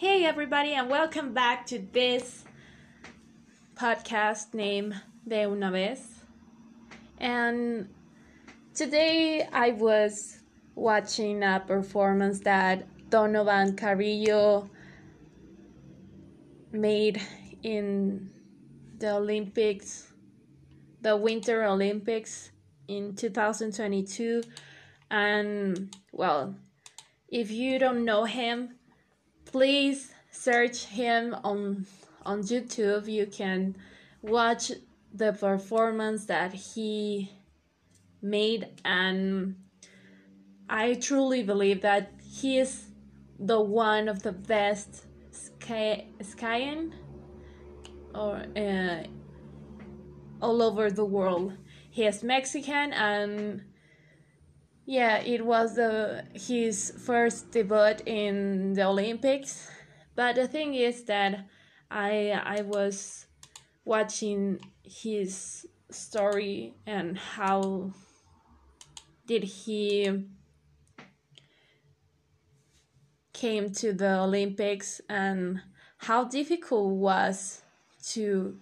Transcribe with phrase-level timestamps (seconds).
[0.00, 2.44] Hey, everybody, and welcome back to this
[3.74, 4.94] podcast named
[5.26, 6.00] De Una Vez.
[7.18, 7.88] And
[8.74, 10.38] today I was
[10.76, 14.70] watching a performance that Donovan Carrillo
[16.70, 17.20] made
[17.64, 18.30] in
[19.00, 20.12] the Olympics,
[21.00, 22.52] the Winter Olympics
[22.86, 24.44] in 2022.
[25.10, 26.54] And well,
[27.28, 28.77] if you don't know him,
[29.52, 31.86] please search him on
[32.24, 33.10] on YouTube.
[33.10, 33.76] You can
[34.22, 34.72] watch
[35.12, 37.30] the performance that he
[38.20, 39.56] made and
[40.68, 42.88] I truly believe that he is
[43.38, 46.92] the one of the best sky, skiing
[48.14, 49.04] or uh,
[50.42, 51.54] all over the world.
[51.90, 53.62] He is Mexican and
[54.88, 59.68] yeah, it was the his first debut in the Olympics.
[60.16, 61.44] But the thing is that
[61.90, 63.26] I I was
[63.84, 67.92] watching his story and how
[69.26, 70.24] did he
[73.34, 75.60] came to the Olympics and
[75.98, 77.60] how difficult was
[78.14, 78.56] to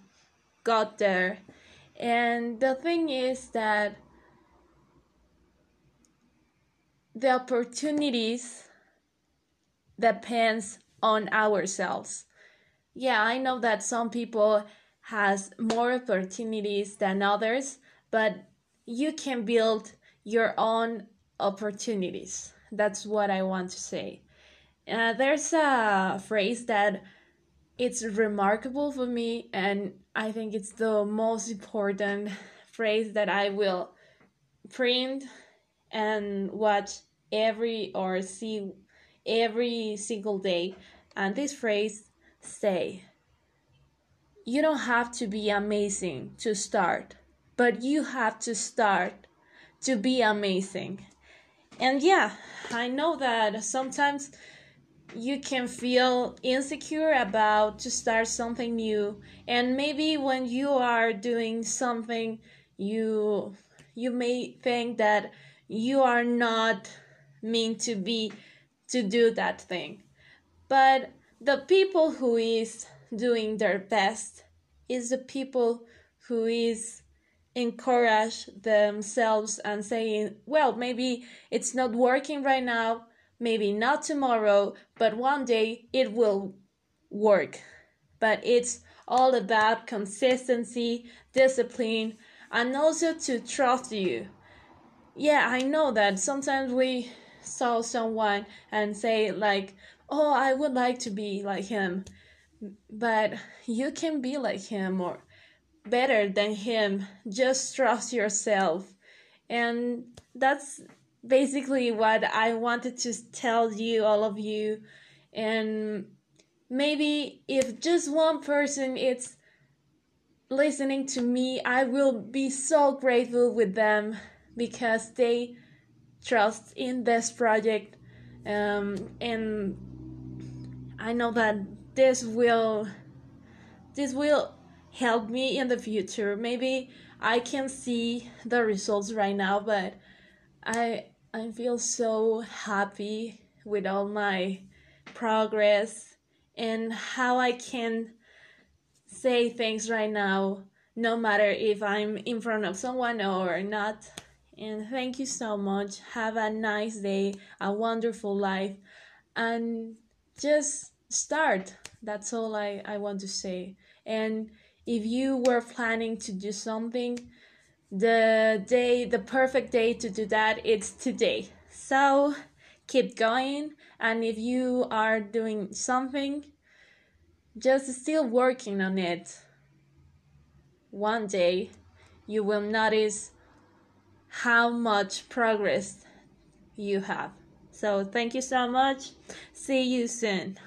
[0.65, 1.39] got there.
[1.95, 3.95] And the thing is that
[7.19, 8.65] the opportunities
[9.99, 12.25] depends on ourselves.
[12.93, 14.63] Yeah i know that some people
[15.01, 17.79] has more opportunities than others
[18.11, 18.35] but
[18.85, 19.91] you can build
[20.23, 21.07] your own
[21.39, 22.53] opportunities.
[22.71, 24.21] That's what i want to say.
[24.87, 27.03] Uh, there's a phrase that
[27.77, 32.29] it's remarkable for me and i think it's the most important
[32.71, 33.91] phrase that i will
[34.69, 35.23] print
[35.91, 36.91] and watch
[37.31, 38.71] every or see
[39.25, 40.75] every single day
[41.15, 43.03] and this phrase say
[44.45, 47.15] you don't have to be amazing to start
[47.57, 49.27] but you have to start
[49.81, 51.05] to be amazing.
[51.79, 52.31] And yeah
[52.71, 54.31] i know that sometimes
[55.15, 61.63] you can feel insecure about to start something new and maybe when you are doing
[61.63, 62.39] something
[62.77, 63.55] you
[63.95, 65.31] you may think that
[65.67, 66.89] you are not
[67.41, 68.31] meant to be
[68.89, 70.03] to do that thing.
[70.69, 72.85] But the people who is
[73.15, 74.43] doing their best
[74.89, 75.83] is the people
[76.27, 77.01] who is
[77.55, 83.03] encourage themselves and saying well maybe it's not working right now
[83.39, 86.53] maybe not tomorrow but one day it will
[87.09, 87.59] work.
[88.19, 92.17] But it's all about consistency discipline
[92.51, 94.27] and also to trust you
[95.17, 97.11] yeah i know that sometimes we
[97.41, 99.75] saw someone and say like
[100.09, 102.03] oh i would like to be like him
[102.89, 103.33] but
[103.65, 105.19] you can be like him or
[105.89, 107.05] better than him.
[107.27, 108.93] Just trust yourself.
[109.49, 110.05] And
[110.35, 110.81] that's
[111.25, 114.81] basically what i wanted to tell you all of you.
[115.33, 116.05] And
[116.69, 119.35] maybe if just one person is
[120.49, 124.15] listening to me i will be so grateful with them
[124.57, 125.55] because they
[126.25, 127.95] trust in this project
[128.45, 129.77] um, and
[130.99, 131.55] i know that
[131.95, 132.87] this will
[133.95, 134.53] this will
[134.91, 136.35] help me in the future.
[136.35, 136.89] Maybe
[137.19, 139.95] i can see the results right now but
[140.63, 144.59] i i feel so happy with all my
[145.15, 146.15] progress
[146.55, 148.13] and how i can
[149.07, 150.61] say things right now
[150.95, 154.07] no matter if i'm in front of someone or not
[154.57, 155.99] and thank you so much.
[156.13, 158.75] Have a nice day, a wonderful life,
[159.35, 159.95] and
[160.39, 161.75] just start.
[162.01, 163.75] That's all I, I want to say.
[164.05, 164.49] And
[164.85, 167.29] if you were planning to do something,
[167.91, 171.49] the day, the perfect day to do that, it's today.
[171.69, 172.35] So
[172.87, 173.73] keep going.
[173.99, 176.45] And if you are doing something,
[177.57, 179.37] just still working on it.
[180.91, 181.69] One day
[182.25, 183.31] you will notice
[184.43, 186.05] how much progress
[186.75, 187.31] you have.
[187.71, 189.11] So, thank you so much.
[189.53, 190.57] See you soon.